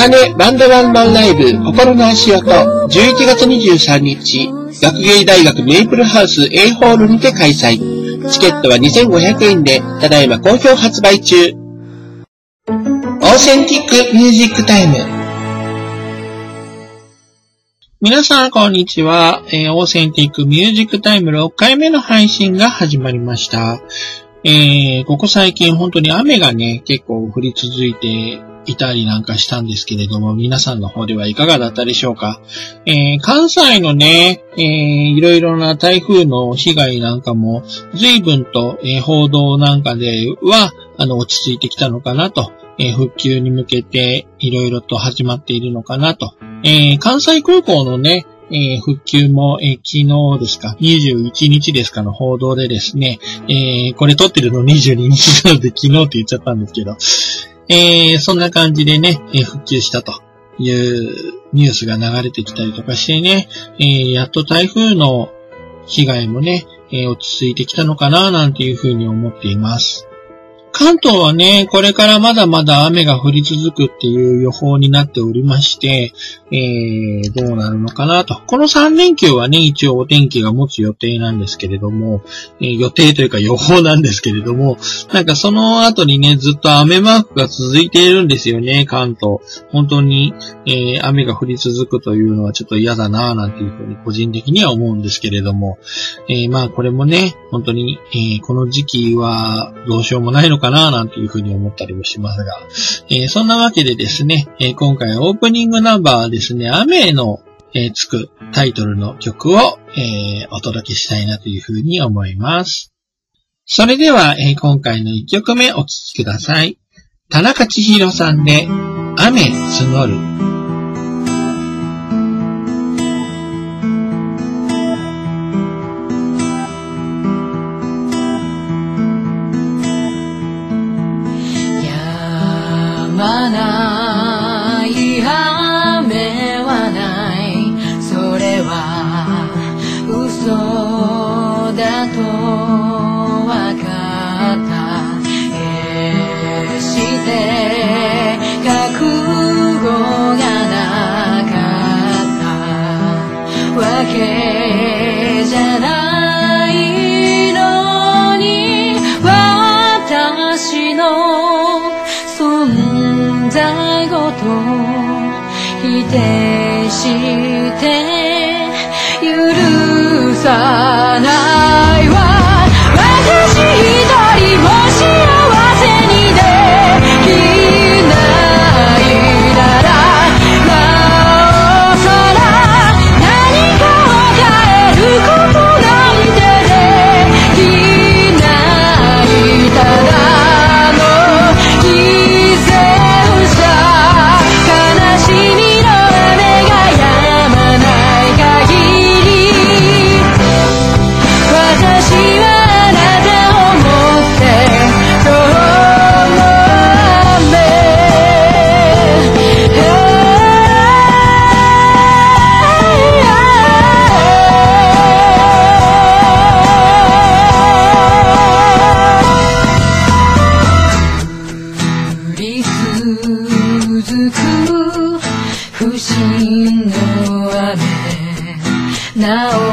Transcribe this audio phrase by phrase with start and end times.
[0.00, 2.88] 茜バンドワンマンライブ心の足音11
[3.26, 8.26] 月23日学芸大学メイプルハウス A ホールにて開催。
[8.30, 11.36] チケットは2500円で、ただいま好評発売中。
[11.46, 14.96] Authentic Music Time。
[18.00, 19.42] 皆さん、こんにちは。
[19.48, 23.82] えー、 Authentic Music Time 6回目の配信が始まりました。
[24.44, 28.40] えー、ここ最近本当に雨がね、結構降り続いて
[28.70, 32.40] いたりなんかしたんですけれども、皆さんの方ではいかがだったでしょうか？
[32.86, 34.62] えー、関西のね、えー、
[35.16, 37.62] いろいろな台風の被害なんかも、
[37.94, 46.34] 随分と、えー、報道なんかでは、あの、落ち着いてきたのかなと、え、復旧に向けていろいろと始まっているのかなと。
[46.62, 56.96] え、関西空港のね、えー、復旧も、えー、昨日ですか、21日ですかの報道でですね、えー、これ撮ってるの22日なので昨日って言っちゃったんですけど、
[57.72, 60.20] えー、そんな感じでね、えー、復旧したと
[60.58, 65.30] いうニュースが流れてきたりとかしてね、えー、やっと台風の
[65.86, 70.09] 被害もね、え落ち着いてきたのかななんていうふうに思っています。
[70.72, 76.12] 関東はね、これからまだまだ雨が降り続くっていう予報になっておりまして、
[76.52, 78.40] えー、どうなるのかなと。
[78.46, 82.22] この3連休はね、一応お天気が持つ予定なんですけれども、
[82.60, 84.78] えー、予定というか予報なんですけれども、
[85.12, 89.38] なんかその後にね、ずっと雨マークが続いているんですよね、関東。
[89.70, 90.34] 本当に、
[90.66, 95.78] えー、雨が降り続くというのはちょっと嫌だなぁなんていうふうに個人的には思うんですけれども、
[96.28, 102.52] えーまあこれもね、本当に、えーこの時期はどうしようもないのかななんていうふうに思ったりもしますが、
[103.08, 107.40] えそんなわけでですね、え今回オープニングナンバーでですね、雨の、
[107.74, 112.92] えー、つくタイトルの曲を、え、お届けしたいなというふうに思います。
[113.66, 116.78] それでは、え、今回の1曲目お聴きください。
[117.28, 118.66] 田中千尋さんで、
[119.18, 120.06] 雨募
[120.54, 120.59] る。
[165.82, 167.02] 否定し
[167.80, 167.84] て
[169.20, 171.49] 許さない
[224.02, 225.18] 続く
[225.72, 227.76] 不信の雨。
[229.16, 229.69] なお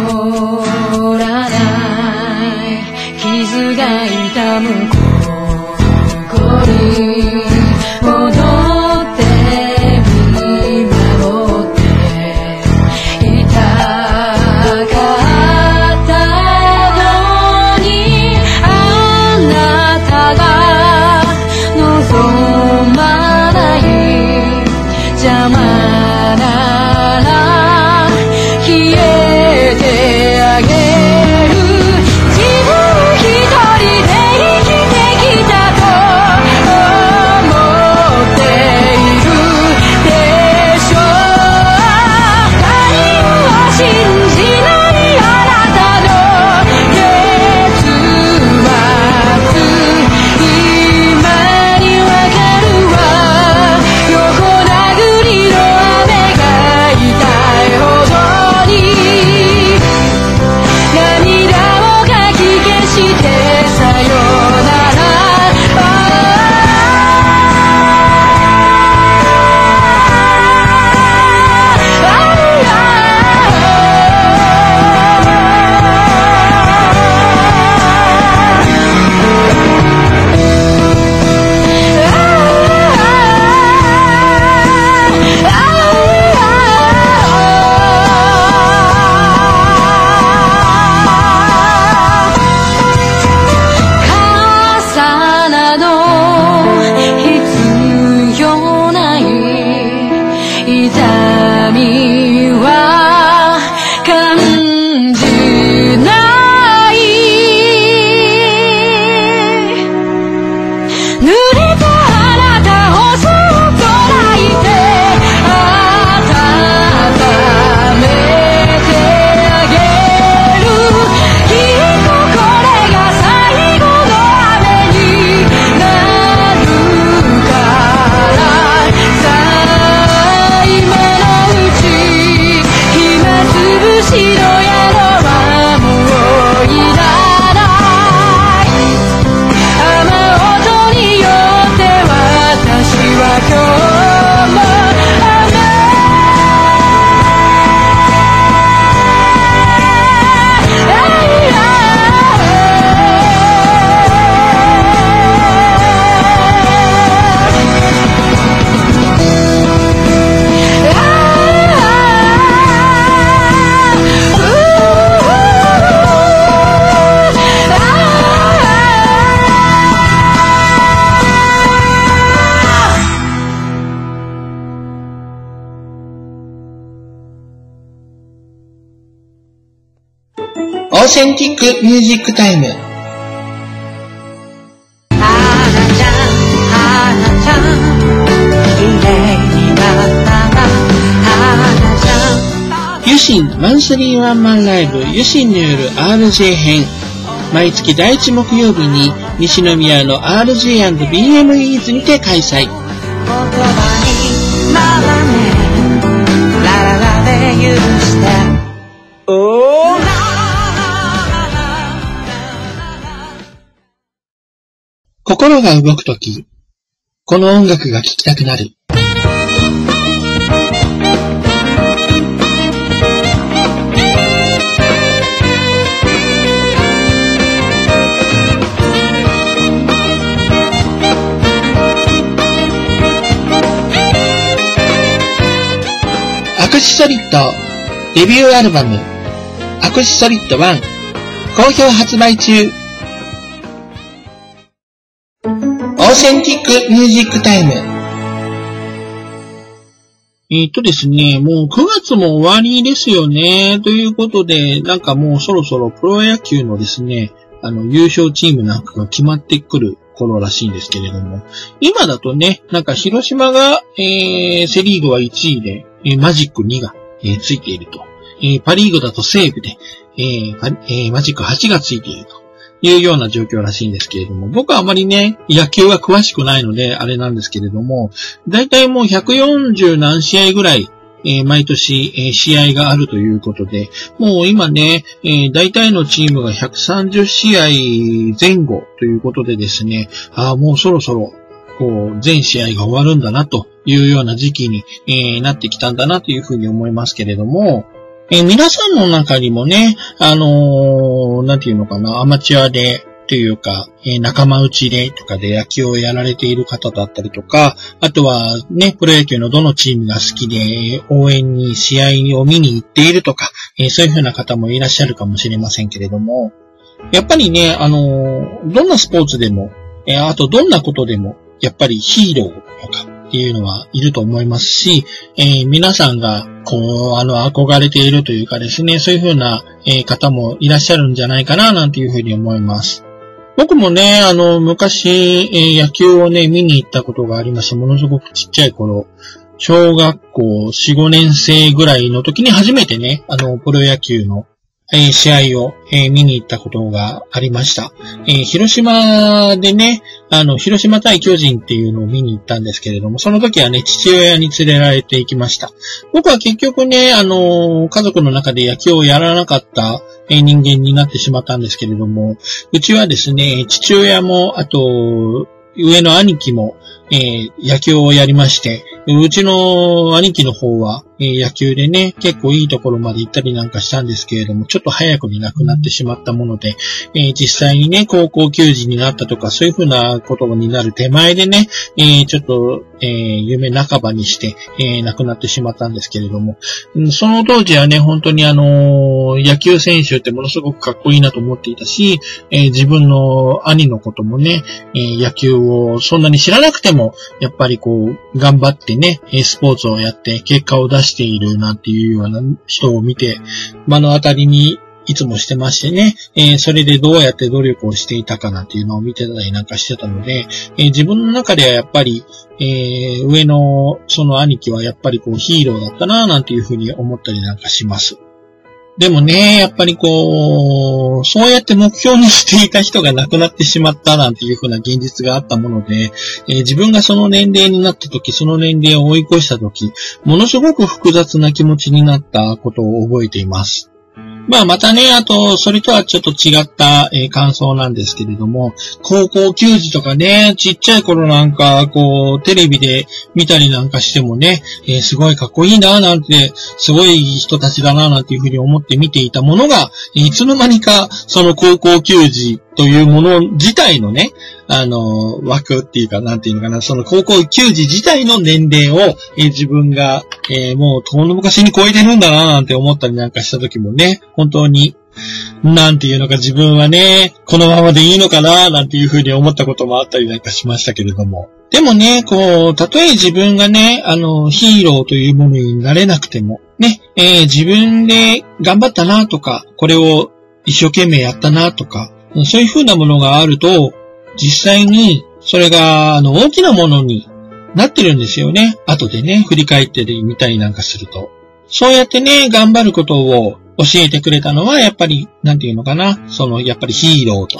[181.18, 182.68] センティックミュージックタイム。
[182.68, 182.76] 花
[185.18, 186.22] ちゃん
[186.70, 187.60] 花ちゃん
[188.78, 189.10] 綺麗
[189.50, 190.62] になったな
[191.26, 191.42] 花
[192.00, 196.86] ちゃんユシンマンスリーワンマンライブユシンによる RJ 編。
[197.52, 202.60] 毎月第1木曜日に西宮の RJ&BMEs にて開催。
[202.60, 202.74] 言葉
[204.06, 205.66] にならねえ
[206.64, 207.74] ラララで許
[208.06, 208.17] し
[215.48, 216.46] 心が動くとき、
[217.24, 218.66] この音楽が聴きたくなる。
[236.60, 237.38] アクシソリッド
[238.16, 239.00] デビューアルバム
[239.82, 240.82] アクシソリッド1
[241.56, 242.70] 好評発売中
[246.18, 247.72] Authentic Music Time
[250.50, 253.80] えっとですね、もう9月も終わりですよね。
[253.84, 261.44] ということで、なんかもうそろそろプロ野球のですね、あの、優勝チームなんかが決まってくる頃らしいんですけれども、
[261.82, 268.04] 今だとね、なんか広島が、えー、セリーグは1位で、えーマジック2が、えーついていると。
[268.42, 269.78] えーパリーグだと西武で、
[270.18, 272.47] えーえーマジック8がついていると。
[272.82, 278.12] いうような状況らしいんですけれども、僕はあまりね、野球は詳しくないので、あれなんですけれども、
[278.48, 280.90] だいたいもう140何試合ぐらい、
[281.26, 287.64] えー毎年、えー試合があるということで、もう今ね、えー大体のチームが130試合
[288.40, 291.34] 前後ということでですね、ああ、もうそろそろ、
[291.80, 297.86] こう、全試合が終わるんだなというような時期に、えーなってきたんだなというふうに思いますけれども、
[298.30, 312.02] えー皆さんの中にもね、あのーなんていうのかな、アマチュアで、というか、えー仲間内でとかで野球をやられている方だったりとか、あとはね、プロ野球のどのチームが好きで応援に試
[312.34, 316.52] 合を見に行っているとか、えそういうふうな方もいらっしゃるかもしれませんけれども、
[317.12, 319.72] やっぱりね、あのどんなスポーツでも、
[320.06, 325.06] えあとどんなことでも、やっぱりヒーローとかっていうのはいると思いますし、
[325.36, 333.04] えー皆さんが、こう、あの、憧れているというかですね、そういうふうな、えー方もいらっしゃるんじゃないかな、なんていうふうに思います。
[333.58, 339.08] 僕もね、あの、昔、えー野球をね、見に行ったことがありまして、ものすごくちっちゃい頃、
[339.58, 344.46] 小学校4、5年生ぐらいの時に初めてね、あの、プロ野球の、
[344.94, 347.92] え試合を、え見に行ったことがありました。
[348.26, 355.72] え広島でね、あの、広島対巨人っていうのを見に行ったんですけれども、その時はね、父親に連れられて行きました。
[356.14, 362.38] 僕は結局ね、あの、家族の中で野球をやらなかったえ人間になってしまったんですけれども、
[362.72, 366.76] うちはですね、父親も、あと、上の兄貴も、
[367.12, 376.76] えー野球をやりまして、うちの兄貴の方は、え野球でね、結構いいところまで行ったりなんかしたんですけれども、ちょっと早くに亡くなってしまったもので、
[377.14, 386.58] え実際にね、高校球児になったとか、そういうふうなことになる手前でね、えちょっと、え夢半ばにして、えー亡くなってしまったんですけれども、
[387.12, 392.20] その当時はね、本当にあの野球選手ってものすごくかっこいいなと思っていたし、
[392.52, 403.40] え自分の兄のこともね、え野球をそんなに知らなくても、やっぱりこう、頑張ってね、スポーツをやって結果を出してしているなんていうような人を見て、
[403.88, 410.48] 目の当たりにいつもしてましてね、えーそれでどうやって努力をしていたかなっていうのを見てたりなんかしてたので、
[410.78, 412.24] えー自分の中ではやっぱり、
[412.60, 418.20] えー上のその兄貴はやっぱりこうヒーローだったななんていうふうに思ったりなんかします。
[418.98, 426.12] でもね、やっぱりこう、そうやって目標にしていた人が亡くなってしまったなんていうふうな現実があったもので、
[426.48, 429.94] えー自分がその年齢になった時、その年齢を追い越した時、
[430.26, 433.92] ものすごく複雑な気持ちになったことを覚えています。
[434.48, 438.74] まあまたね、あと、それとはちょっと違った、えー感想なんですけれども、
[439.04, 454.32] 高校球児とかね、ちっちゃい頃なんか、こう、テレビで見たりなんかしてもね、えーすごいかっこいいな、なんて、すごい人たちだな、なんていうふうに思って見ていたものが、いつの間にか、その高校球児というもの自体のね、
[454.68, 464.96] あの、枠っていうか、なんていうのかな、その高校球児自体の年齢を、え自分が、えーもう遠の昔に超えてるんだな、なんて思ったりなんかした時もね、本当に、
[465.64, 471.50] なんていうのか自分はね、このままでいいのかな、なんていうふうに思ったこともあったりなんかしましたけれども。
[471.72, 480.32] でもね、こう、たとえ自分がね、あの、ヒーローというものになれなくても、ね、えー自分で頑張ったなとか、これを、
[480.66, 482.12] 一生懸命やったなとか、
[482.46, 483.94] そういう風なものがあると、
[484.38, 487.28] 実際にそれが、あの、大きなものに
[487.76, 488.78] なってるんですよね。
[488.86, 491.32] 後でね、振り返ってみたりなんかすると。
[491.68, 497.60] そうやってね、頑張ることを教えてくれたのは、やっぱり、なんていうのかな、その、やっぱりヒーローと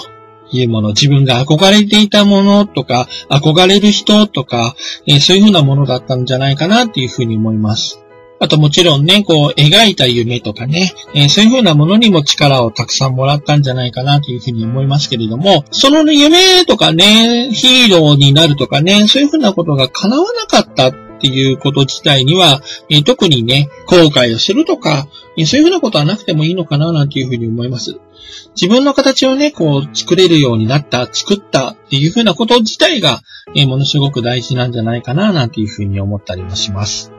[0.50, 4.74] いうもの、自分が憧れていたものとか、憧れる人とか、
[5.06, 8.04] えー、そういうふうなものだったんじゃないかなっていうふうに思います。
[8.40, 27.98] あともちろんね、こう、描いた夢とかね、えー、そういうふうなものにも力をたくさんもらったんじゃないかなというふうに思いますけれども、その夢とかね、ヒーローになるとかね、そういうふうなことが叶わなかったっていうこと自体には、えー、特にね、後悔をするとか、えー、そういうふうなことはなくてもいいのかななんていうふうに思います。
[28.54, 33.20] 自分の形をね、こう、作れるようになった、作ったっていうふうなこと自体が、
[33.56, 37.17] えー、ものすごく大事なんじゃないかななんていうふうに思ったりもします。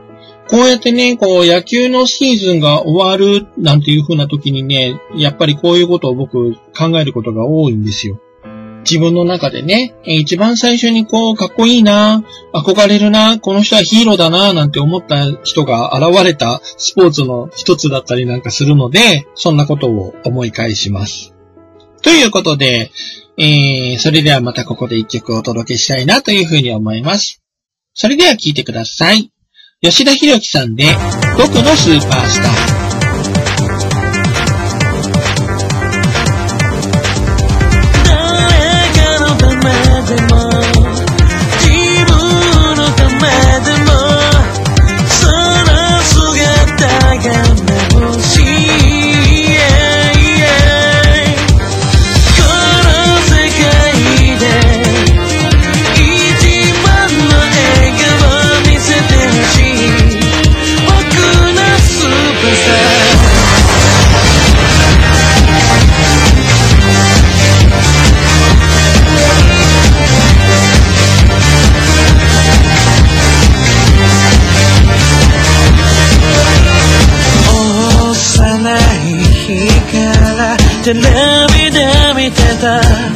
[0.50, 8.20] こうやってね、こう野球のシーズンが終わるなんていう風な時にね、やっぱりこういうことを僕考えることが多いんですよ。
[8.80, 21.32] 自分の中でね、一番最初にこう、かっこいいな、憧れるな、この人はヒーローだな、なんて思った人が現れたスポーツの一つだったりなんかするので、そんなことを思い返します。
[22.02, 22.90] ということで、
[23.36, 27.40] えー、それではまたここで一曲お届けしたいなというふうに思います。
[27.94, 29.30] それでは聴いてください。
[29.82, 30.84] 吉田博樹さんで、
[31.38, 32.79] 僕のスーパースター。
[80.92, 81.02] テレ
[81.54, 83.09] ビで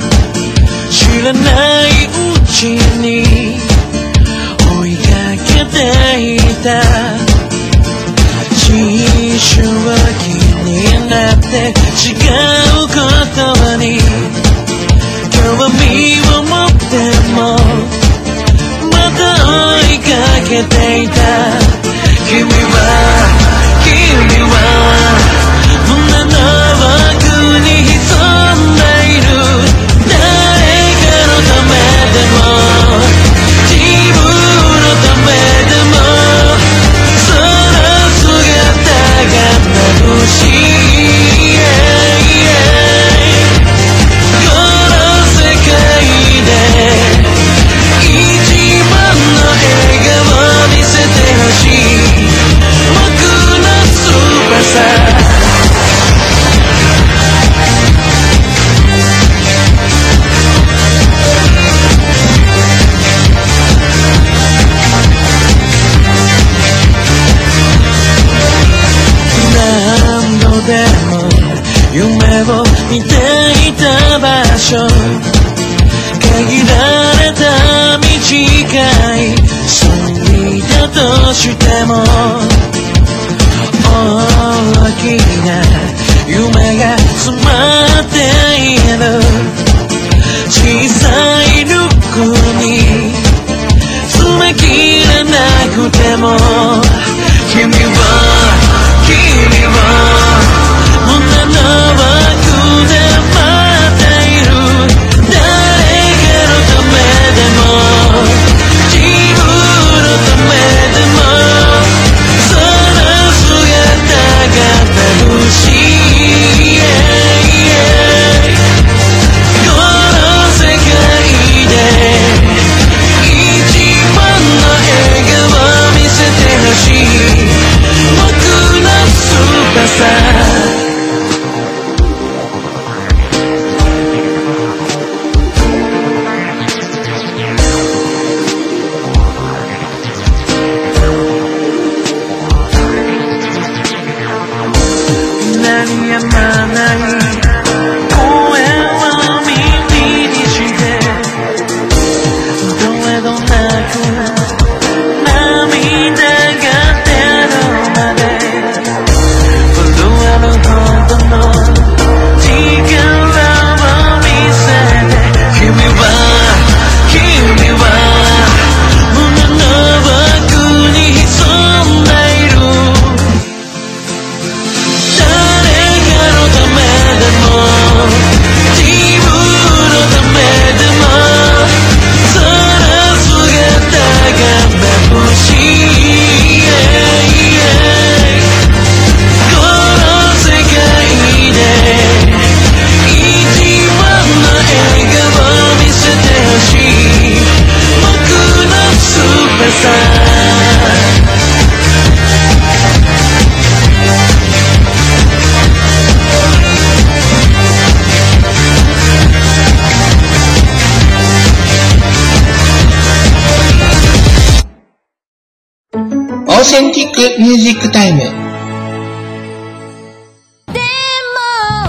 [216.75, 218.19] Authentic Music Time。
[218.19, 218.35] でも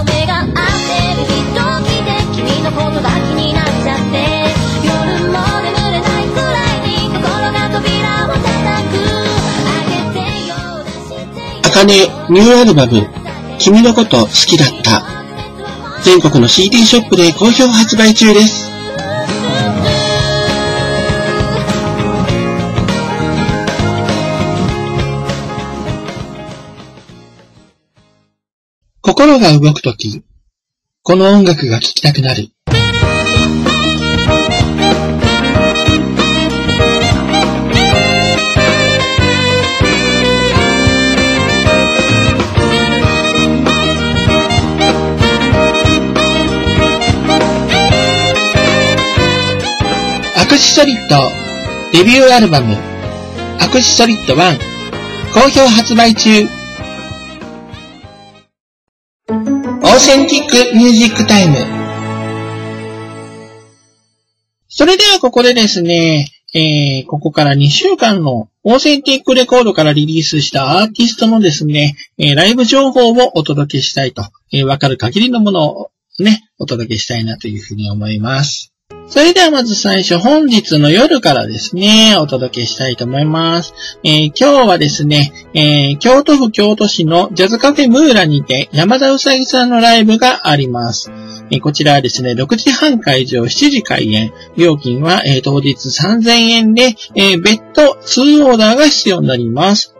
[0.04, 1.90] 目が合ってる時々で
[2.32, 4.14] 君のことが気になっちゃって
[4.86, 4.94] 夜
[5.26, 7.18] も眠れないくらいに心
[7.50, 8.46] が扉を叩
[8.86, 9.02] く
[9.66, 13.08] 開けてよ出してあかねニューアルバム、
[13.58, 15.02] 君のこと好きだった。
[16.04, 18.75] 全国の CD ショップで好評発売中です。
[29.06, 30.24] 心が動くとき、
[31.04, 32.48] この音楽が聴きたくなる。
[50.34, 51.30] アクシソリッド
[51.92, 52.76] デビューアルバム
[53.60, 54.58] アクシソリッド1
[55.32, 56.55] 好評発売中
[59.96, 61.56] Authentic Music Time
[64.68, 78.75] それではここでですね、えー、ここから2週間の Authentic Record からリリースしたアーティストのですね、えーライブ情報をお届けしたいと、えーわかる限りのものをね、お届けしたいなというふうに思います。
[79.08, 83.72] それではまず最初、本日の夜からですね、お届けしたいと思います。
[84.02, 91.12] えー今日はですね、えー京都府京都市のジャズカフェムーラにて山田うさぎさんのライブがあります。
[91.50, 94.32] えーこちらはですね、6時半会場、7時開演。
[94.56, 99.95] 料金は、え当日3000円で、えー別途2オーダーが必要になります。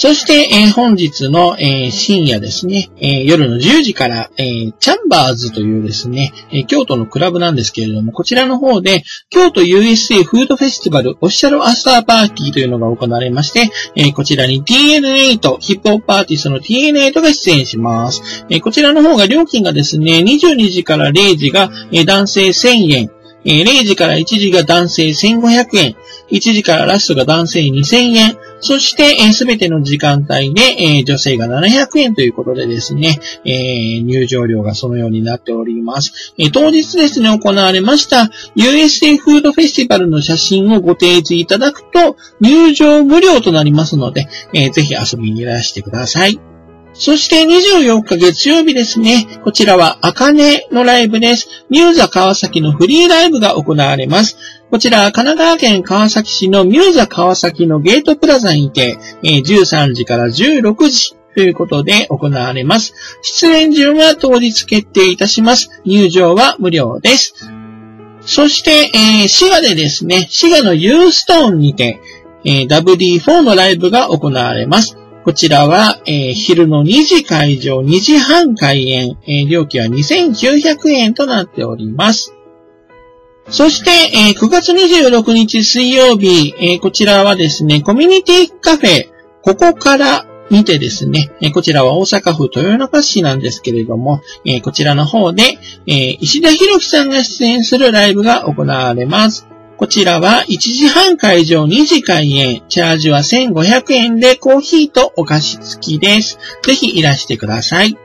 [0.00, 18.46] そして、えー本日の、えー深夜ですね、えー夜の10時から、えーチャンバーズというですね、えー京都のクラブなんですけれども、こちらの方で、京都 USA フードフェスティバルオフィシャルアフターパーティーというのが行われまして、えーこちらに TN8、ヒップホップアーティストの TN8 が出演します。
[18.50, 23.10] えーこちらの方が料金がですね、22時から0時が、えー男性1000円、
[23.44, 25.96] えー0時から1時が男性1500円、
[26.30, 36.34] 1時からラストが男性2000円、そして、すべての時間帯で、えー女性が700円ということでですね、えー入場料がそのようになっております。
[36.38, 46.47] え当日ですね、行われました USA フードフェスティバルの写真をご提示いただくと、入場無料となりますので、えぜひ遊びにいらしてください。
[47.00, 49.40] そして24日月曜日ですね。
[49.44, 51.48] こちらは、あかねのライブです。
[51.70, 54.36] ミューザ川崎のフリーライブが行われます。
[54.68, 62.94] こちら、神奈川県川崎市のミューザ川崎のゲートプラザにて、13時から16時ということで行われます。
[63.22, 65.70] 出演順は当日決定いたします。
[65.84, 67.48] 入場は無料です。
[68.22, 72.00] そして、えー滋賀でですね、滋賀のユーストーンにて、
[72.44, 74.98] えー WD4 のライブが行われます。
[75.28, 82.32] こちらは、えー昼の2時会場、2時半開演、えー料金は2900円となっております。
[83.50, 89.10] そして、えー9月26日水曜日、えーこちらはですね、コミュニティカフェ、
[89.42, 95.42] ここからにてですね、えーこちらは大阪府豊中市なんですけれども、えーこちらの方で、
[95.86, 99.46] えー石田博樹さんが出演するライブが行われます。
[99.78, 106.40] こちらは1時半会場2時開演、チャージは1500円でコーヒーとお菓子付きです。
[106.64, 107.96] ぜひいらしてください。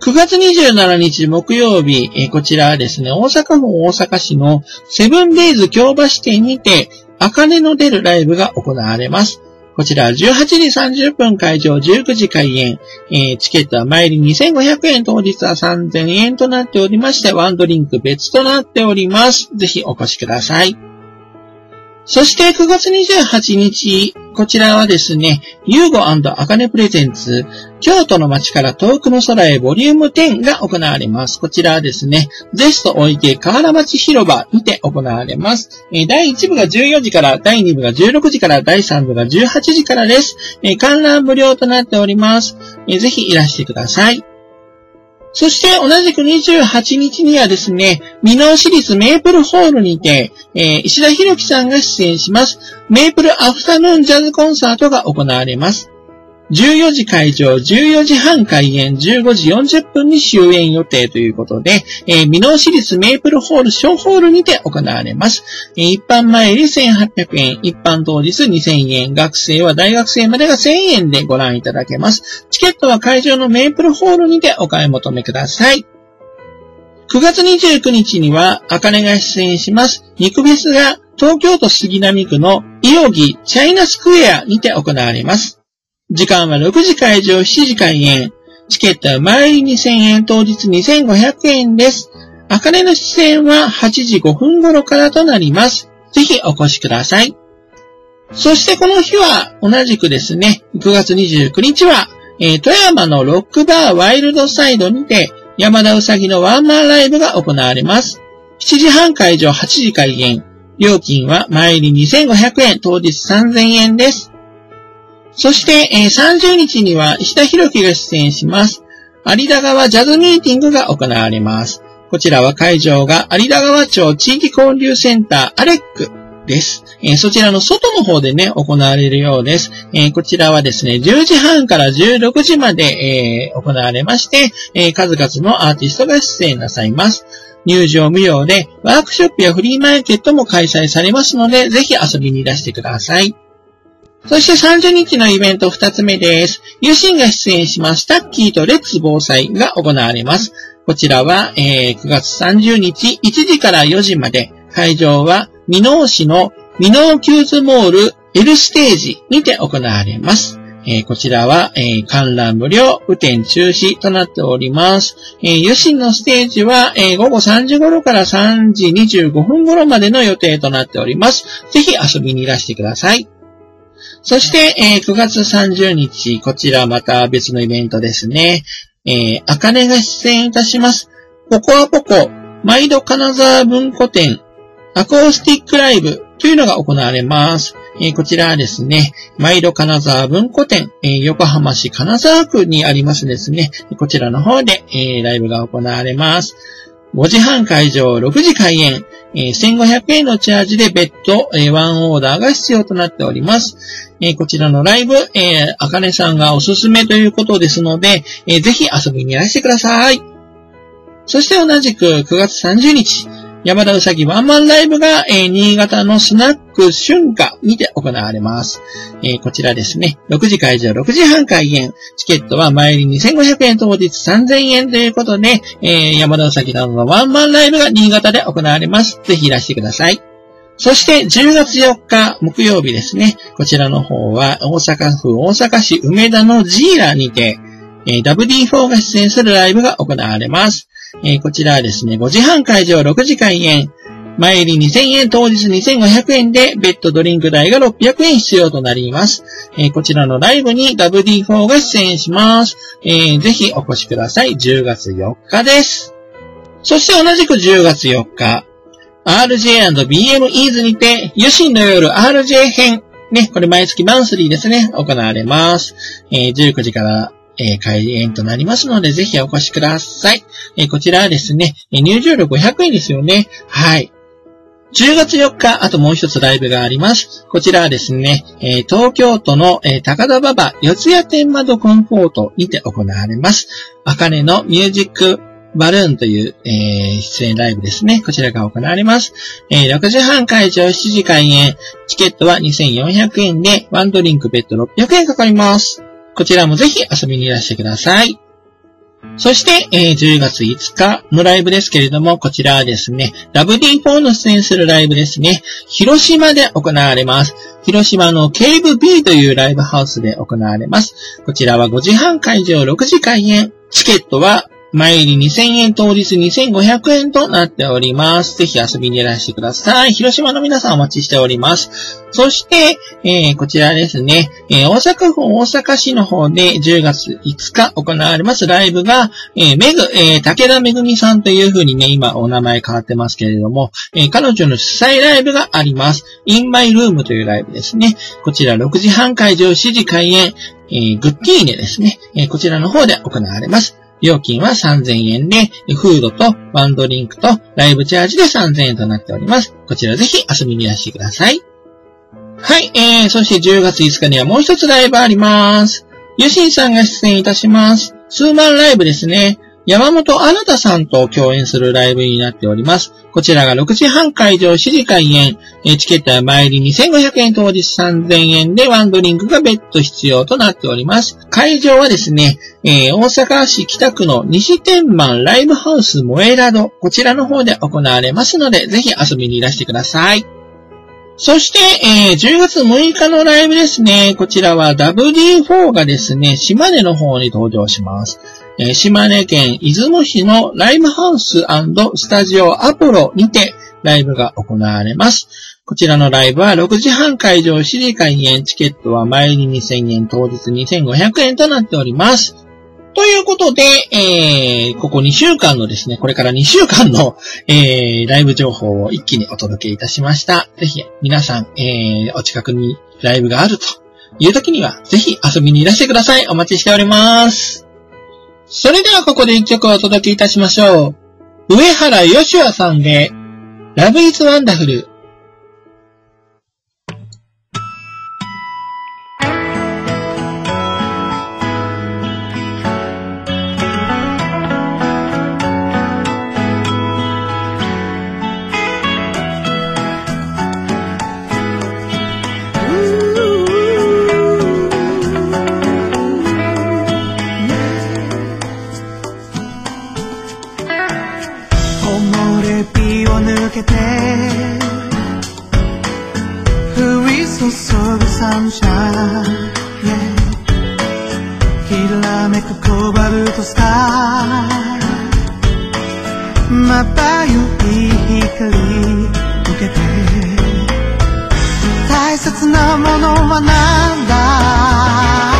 [0.00, 9.42] 9月27日木曜日、えこちらはですね、大阪府大阪市のセブンデイズ京橋店にて、あかねの出るライブが行われます。
[9.76, 12.78] こちら18時30分会場、19時開演、
[13.10, 19.50] えーチケットは参り2500円、当日は3000円となっておりまして、ワンドリンク別となっております。
[19.54, 20.91] ぜひお越しください。
[22.04, 27.46] そして9月28日、こちらはですね、ユーゴアカネプレゼンツ、
[27.80, 31.38] 京都の街から遠くの空へボリューム10が行われます。
[31.38, 35.84] こちらはですね、ゼストお池河原町広場にて行われます。
[36.08, 40.36] 第1部が14時から、第2部が16時から、第3部が18時からです。
[40.78, 42.56] 観覧無料となっております。
[42.88, 44.31] ぜひいらしてください。
[45.32, 55.91] そして同じく28日にはですね、美濃市立メープルホールにて、えー石田博樹さんが出演します、メープルアフタヌーンジャズコンサートが行われます。
[56.52, 65.72] 14時会場、14時半開演、15時40分に終演予定ということで、えー、ミノー市立メープルホール小ホールにて行われます。
[65.76, 72.46] えー一般前より1800円、一般当日2000円、学生は大学生までが1000円でご覧いただけます。
[72.50, 75.86] チケットは会場のメープルホールにてお買い求めください。
[77.10, 85.61] 9月29日には、あかねが出演します、肉フェスが東京都杉並区のイオギチャイナスクエアにて行われます。
[86.14, 88.34] 時間は6時会場、7時開演。
[88.68, 92.10] チケットは前2000円、当日2500円です。
[92.50, 95.88] あかねの出演は8時5分頃からとなります。
[96.12, 97.34] ぜひお越しください。
[98.32, 108.20] そしてこの日は同じくですね、9月29日は、えー富山のロックバーワイルドサイドにて山田うさぎのワンマンライブが行われます。
[108.60, 110.44] 7時半会場、8時開演。
[110.78, 114.31] 料金は前入り2500円、当日3000円です。
[115.34, 118.82] そして、えー30日には石田博樹が出演します。
[119.24, 121.82] 有田川ジャズミーティングが行われます。
[122.10, 126.10] こちらは会場が有田川町地域交流センターアレック
[126.46, 126.84] です。
[127.02, 129.70] えーそちらの外の方でね、行われるようです。
[129.94, 137.24] えーこちらはですね、10時半から16時まで、えー行われまして、え数々のアーティストが出演なさいます。
[137.64, 143.36] 入場無料で、ワークショップやフリーマーケットも開催されますので、ぜひ遊びにいらしてください。
[144.26, 146.62] そして30日のイベント2つ目です。
[146.80, 150.52] ユシンが出演します、タッキーとレッツ防災が行われます。
[150.86, 160.58] こちらは、えー9月30日1時から4時まで、会場は、ミノー市のミノーキューズモール L ステージにて行われます。
[160.86, 165.16] えーこちらは、えー観覧無料、雨天中止となっております。
[165.42, 171.44] えー、ユシンのステージは、え午後3時頃から3時25分頃までの予定となっております。
[171.70, 173.28] ぜひ遊びにいらしてください。
[174.22, 178.62] そして、えー9月30日、こちらまた別のイベントですね。
[179.04, 181.10] えー、あかねが出演いたします。
[181.50, 182.30] ポコアポコ、
[182.62, 184.40] 毎度金沢文庫店、
[184.94, 187.74] アコースティックライブというのが行われます。
[188.00, 196.56] えーこちらはですね、毎度金沢文庫店、えー横浜市金沢区にありますですね、こちらの方で、えーライブが行われます。
[197.16, 204.12] 5時半会場、6時開演、えー1500円のチャージで別途、えーワンオーダーが必要となっております。
[204.20, 210.22] えーこちらのライブ、えー、あかねさんがおすすめということですので、えぜひ遊びにいらしてください。
[211.26, 213.28] そして同じく9月30日、
[213.64, 218.82] 山田うさぎワンマンライブが、えー新潟のスナック春夏にて行われます。
[219.22, 221.94] えーこちらですね、6時会場、6時半開演。
[222.16, 229.20] チケットは前売り2500円、当日3000円ということで、えー山田うさぎなどのワンマンライブが新潟で行われます。
[229.22, 230.20] ぜひいらしてください。
[230.76, 233.36] そして10月4日木曜日ですね。
[233.56, 237.60] こちらの方は大阪府大阪市梅田のジーラにて、
[238.06, 240.88] えー WD4 が出演するライブが行われます。
[241.22, 243.92] えーこちらはですね、5時半会場6時開演。
[244.38, 249.44] 前売り2000円、当日2500円で、ベッドドリンク代が600円必要となります。
[249.76, 252.76] えーこちらのライブに WD4 が出演します。
[253.04, 254.52] えーぜひお越しください。
[254.52, 256.14] 10月4日です。
[256.82, 258.64] そして同じく10月4日、
[259.24, 263.02] RJ&BM イーズにて、ユシンの夜 RJ 編。
[263.30, 265.94] ね、これ毎月マンスリーですね、行われます。
[266.30, 270.44] えー19時から、えー開演となりますので、ぜひお越しください。
[270.76, 273.48] えーこちらはですね、入場料500円ですよね。
[273.68, 274.12] はい。
[274.94, 277.46] 10月4日、あともう一つライブがあります。
[277.48, 283.68] こちらはですね、えー東京都の、えー高田馬場四谷天窓コンフォートにて行われます。
[284.04, 285.40] あかねのミュージック
[285.74, 288.20] バルーンという、えー出演ライブですね。
[288.20, 289.32] こちらが行われます。
[289.70, 291.76] え6時半会場、7時開演。
[292.06, 296.02] チケットは2400円で、ワンドリンク別途600円かかります。
[296.34, 298.38] こちらもぜひ遊びにいらしてください。
[299.36, 307.54] そして、えー10月5日のライブですけれども、こちらはですね、WD4 の出演するライブですね、広島で行われます。
[307.84, 311.14] 広島のケイブ B というライブハウスで行われます。
[311.46, 313.72] こちらは5時半会場、6時開演。
[313.90, 318.58] チケットは前売り2000円、当日2500円となっております。
[318.58, 320.12] ぜひ遊びにいらしてください。
[320.12, 322.20] 広島の皆さんお待ちしております。
[322.30, 336.24] そして、えーこちらですね、えー大阪府大阪市の方で10月5日行われますライブが、えーめぐ、えー武田めぐみさんという風にね、今お名前変わってますけれども、えー彼女の主催ライブがあります。
[336.44, 338.14] In My Room というライブですね。
[338.44, 340.52] こちら6時半会場、7時開演、
[340.90, 342.18] えーグッティーネですね。
[342.36, 344.01] えーこちらの方で行われます。
[344.22, 349.74] 料金は3000円で、フードとワンドリンクとライブチャージで3000円となっております。
[349.86, 351.60] こちらぜひ遊びにいらしてください。
[352.58, 356.06] はい、えー、そして10月5日にはもう一つライブあります。
[356.38, 358.14] ユシンさんが出演いたします。
[358.28, 359.58] ツーマンライブですね。
[359.84, 363.12] 山本あなたさんと共演するライブになっております。
[363.32, 365.58] こちらが6時半会場、7時開演。
[365.98, 371.36] チケットは前売り2500円、当日3000円でワンドリンクが別途必要となっております。
[371.50, 380.46] 会場はですね、えー大阪市北区の西天満ライブハウス萌えラド、こちらの方で行われますので、ぜひ遊びにいらしてください。
[381.36, 381.78] そして、
[382.30, 384.36] えー10月6日のライブですね。
[384.38, 388.38] こちらは WD4 がですね、島根の方に登場します。
[388.78, 391.66] え島根県出雲市のライブハウス
[392.14, 395.80] スタジオアポロにてライブが行われます。
[395.84, 402.56] こちらのライブは6時半会場、7時開演、チケットは前に2000円、当日2500円となっております。
[403.14, 410.68] ということで、えー、ここ2週間のですね、これから2週間の、えー、ライブ情報を一気にお届けいたしました。
[410.78, 413.84] ぜひ、皆さん、えー、お近くにライブがあると
[414.38, 416.46] いう時には、ぜひ遊びにいらしてください。
[416.46, 417.91] お待ちしております。
[418.74, 421.14] それではここで一曲をお届けいたしましょ
[421.68, 421.74] う。
[421.76, 423.30] 上原よしわさんで、
[423.96, 425.11] Love is Wonderful。
[457.62, 460.18] 降り注ぐサンシャイン
[461.86, 461.90] き
[462.26, 467.52] らめくコバルトスターまばゆ
[467.88, 469.94] い光受けて
[472.08, 475.51] 大切なものはなんだ？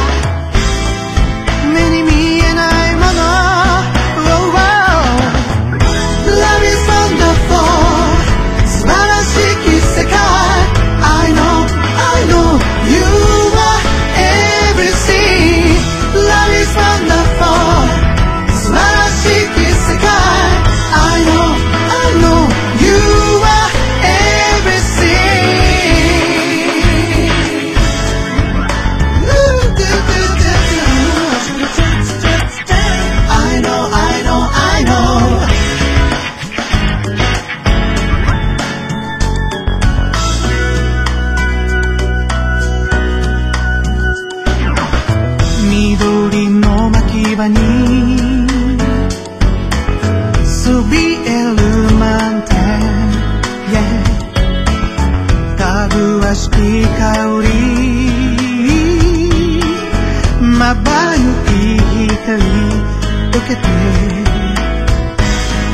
[56.32, 57.50] かぐわしき香り。
[60.40, 61.76] まばゆき
[62.14, 62.42] 光
[63.28, 63.60] 受けて。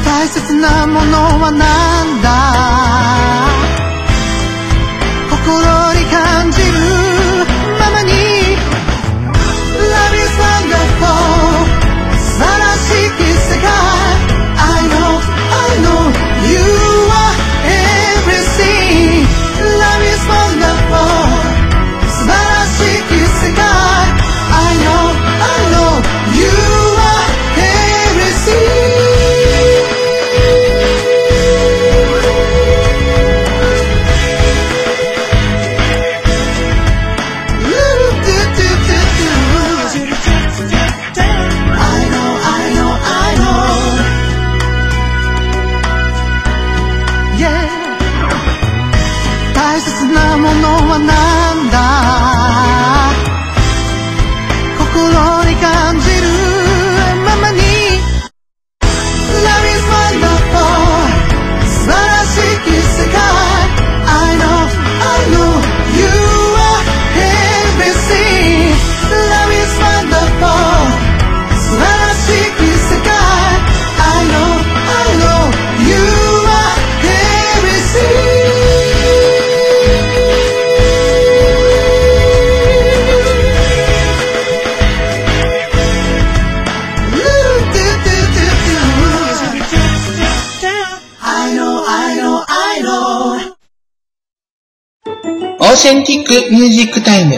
[0.04, 2.28] 大切なものはなんだ？
[5.30, 5.44] 心
[5.94, 6.57] に感じ
[96.28, 97.36] クミュージックタイム。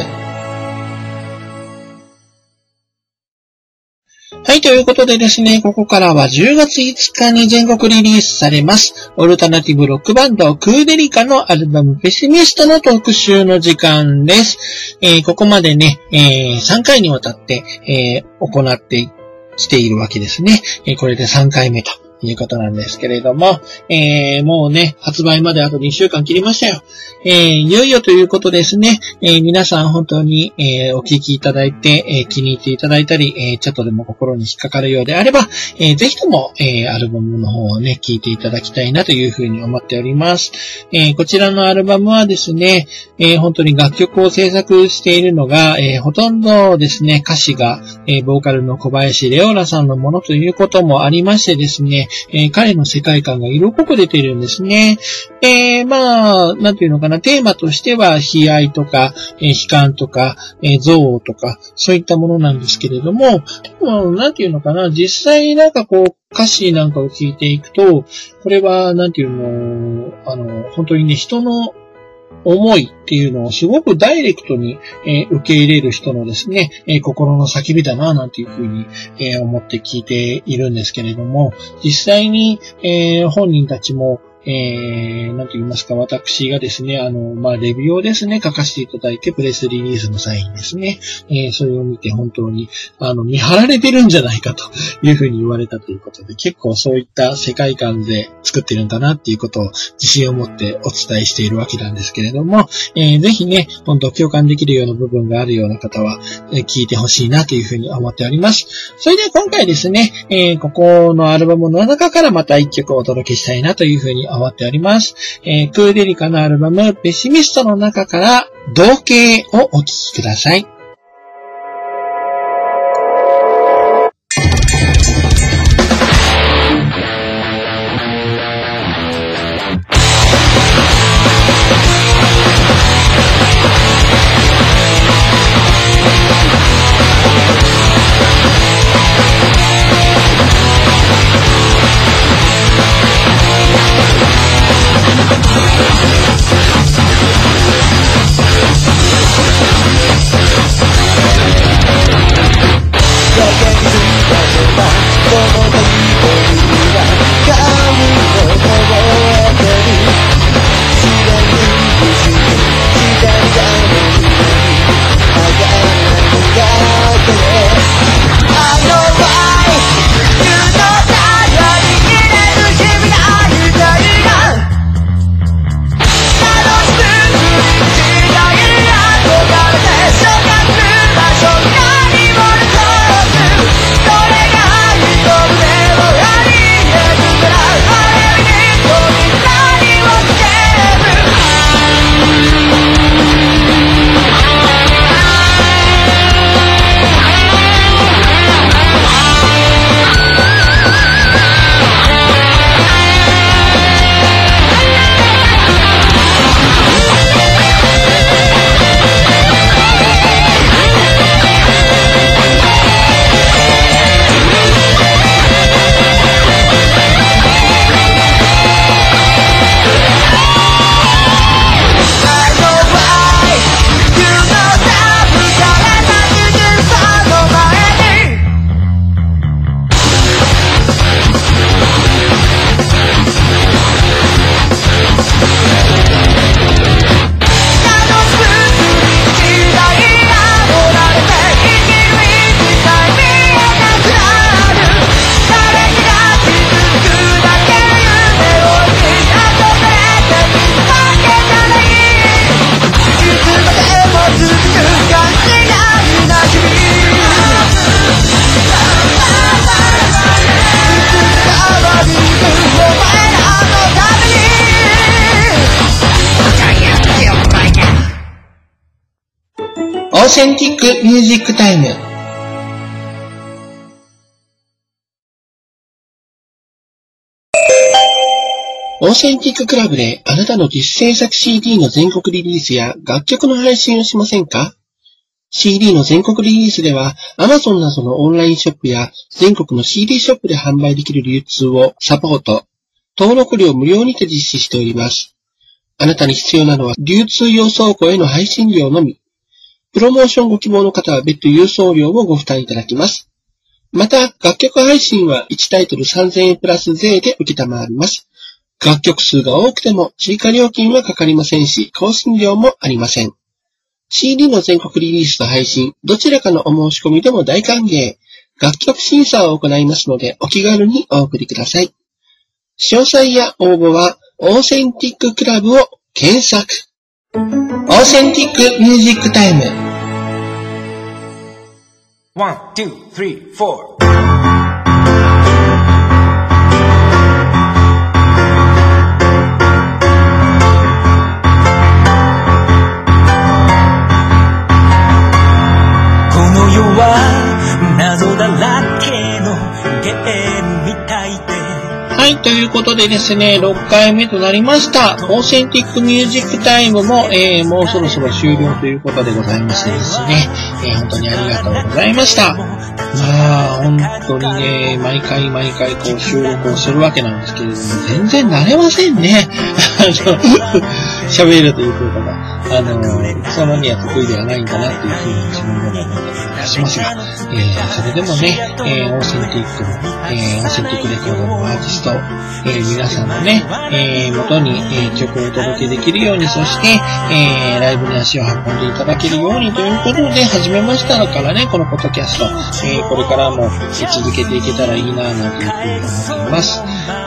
[4.44, 14.98] はい、ということでですね、ここからは10月5日に全国リリースされます、オルタナティブロックバンド、クーデリカのアルバム、ペシミストの特集の時間です。
[15.00, 19.08] えーここまでね、えー3回にわたって、えー行って
[19.56, 20.60] きているわけですね。
[20.84, 26.82] えこれで3回目ということなんですけれども、えーもうね、発売まであと2週間切りましたよ。
[27.22, 28.98] えーいよいよということですね。
[29.20, 35.40] えー皆さん本当に、えーお聞きいただいて、えー気に入っていただいたり、えーちょっとでも心に引っかかるようであれば、
[35.78, 40.86] えーぜひとも、えーアルバムの方をね、聞いていただきたいなというふうに思っております。
[40.92, 42.86] えーこちらのアルバムはですね、
[43.18, 54.96] えー本当に楽曲を制作しているのが、えーほとんどですね、歌詞が、えーボーカルの小林レオラさんのものということもありましてですね、えー彼の世界観が色濃く出ているんですね。
[55.42, 63.42] えーまあ、なんていうのかな、テーマとしては、悲哀とか、えー悲観とか、えー憎悪とか、そういったものなんですけれども、
[63.80, 68.04] でもなんていうのかな、実際になんかこう、歌詞なんかを聞いていくと、
[68.42, 71.74] これは、なんていうの、あの、本当にね、人の
[72.44, 78.86] 思いっていうのをすごくダイレクトに、えー受け入れる人のですね、えー心の叫びだな、なんていうふうに、
[79.18, 90.98] えー思って聞いているんですけれども、実際に、え本人たちも、えー、なんと言いますか、私がですね、あの、まあ、レビューをですね、書かせていただいて、プレスリリースの際にですね、
[91.28, 94.64] えーそれを見て本当に、あの、見張られてるんじゃないかと
[95.02, 99.64] いうふうに言われたということで、結構そういった世界観で作ってるんだなっていうことを
[100.00, 106.18] 自信を持ってお伝えしているわけなんですけれども、えーぜひね、本当共感できるような部分があるような方は、
[106.52, 108.94] え聞いてほしいなというふうに思っております。
[108.96, 115.40] それでは今回ですね、えここのアルバムの中からまた一曲お届けしたいなというふうに終わっております。
[115.44, 120.79] えークーデリカのアルバム、ペシミストの中から、同型をお聴きください。
[270.20, 271.86] Authentic Music Time。
[279.00, 284.74] Authentic Club であなたの自主制作 CD の全国リリースや楽曲の配信をしませんか
[285.48, 292.66] ?CD の全国リリースでは Amazon などのオンラインショップや全国の CD ショップで販売できる流通をサポート。
[293.18, 295.34] 登録料無料にて実施しております。
[295.96, 299.19] あなたに必要なのは流通用倉庫への配信料のみ。
[299.92, 303.28] プロモーションご希望の方は別途郵送料をご負担いただきます。
[303.92, 308.28] また、楽曲配信は1タイトル3000円プラス税で受けたまわります。
[308.84, 313.32] 楽曲数が多くても追加料金はかかりませんし、更新料もありません。
[314.08, 318.16] CD の全国リリースと配信、どちらかのお申し込みでも大歓迎。
[318.60, 321.94] 楽曲審査を行いますので、お気軽にお送りください。
[322.78, 326.89] 詳細や応募は、 Authentic Club を検索。
[327.32, 329.62] Authentic Music Time。
[332.34, 334.49] One、two、three、four
[352.30, 355.16] い、ということでですね、6回目となりました。
[355.28, 360.48] Authentic Music Time も、えー、もうそろそろ終了ということでございましてですね、
[360.84, 362.54] えー、本当にありがとうございました。
[362.54, 369.48] まあ、本当にね、毎回毎回こう収録をするわけなんですけれども、全然慣れませんね。
[369.98, 370.82] あの、
[371.30, 373.02] 喋るということが、あの、
[373.50, 377.10] そんなには得意ではないんだなっていうふうに自分の中で思ったりはしますが、
[377.50, 379.88] えー、それでもね、えー、 Authentic の、
[380.30, 383.62] えー、 Authentic Record のアーティスト、えー、皆さんのね、
[383.92, 386.88] えー、元に、えー、曲をお届けできるように、そして、
[387.32, 392.44] えー、ライブに足を運んでいただけるようにということで始めましたのからね、このポッドキャスト、
[392.86, 393.70] えー、これからも
[394.12, 396.82] 続けていけたらいいなぁなんていうふうに思っています。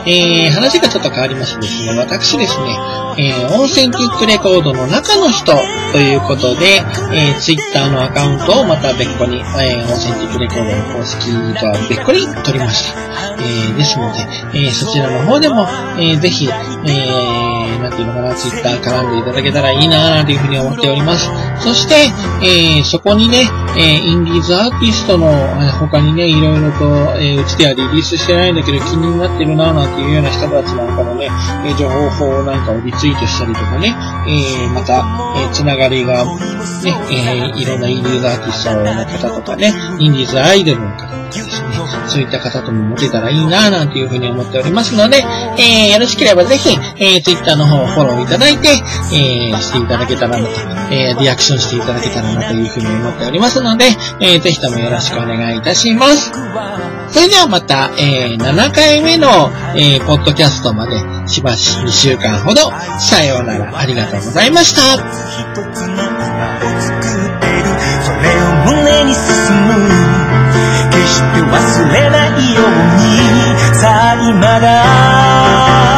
[0.06, 2.78] えー、話がちょっと変わりましてですね、私ですね、
[3.18, 5.54] えー、 Authentic Record の中の人
[5.92, 6.82] ということで、
[7.14, 12.98] えー、ツイッターのアカウントをまた別個に、えー、 Authentic Record の公式とは別個に取りました。
[13.38, 14.20] えー、ですので、
[14.54, 15.68] えー、そちらの方でも、
[15.98, 21.30] えー、ぜひ、えー、なんていうのかな、ツイッター絡んでいただけたらいいなというふうに思っております。
[21.60, 21.96] そして、
[22.46, 26.86] えー、そこにね、えー、インディーズアーティストの、えー他にね、いろいろと、
[27.18, 31.26] えー、うちではリリースしてないんだけど気になってるななんていうような人たちなんかのね、
[31.66, 35.06] えー情報なんかをリツイートしたりとかね、えー、また、
[35.38, 36.32] えー、つながりが、ね、
[37.12, 41.32] えー、いろんなインディーズアーティストの方とかね、インディーズアイドルの方とかね、
[42.08, 45.24] そういった方とも持てたらいいなぁなんていうふうに思っておりますので、
[45.58, 48.70] えー、よろしければぜひ、えー、Twitter の方をフォローいただいて、
[49.14, 50.54] えー、していただけたらなと、
[50.92, 53.86] えー、リアクションしていただけたらなというふうに思っておりますので、
[54.20, 56.32] えー、ぜひともよろしくお願いいたします。
[57.10, 59.28] それではまた、えー、7回目の、
[59.76, 64.98] えー、ポッドキャストまでしばし2週間ほど、さようなら、ありがとうございました。
[65.74, 65.88] そ
[68.12, 69.24] れを胸に進
[69.98, 70.03] む
[71.14, 75.93] して忘れないようにさあ今だ。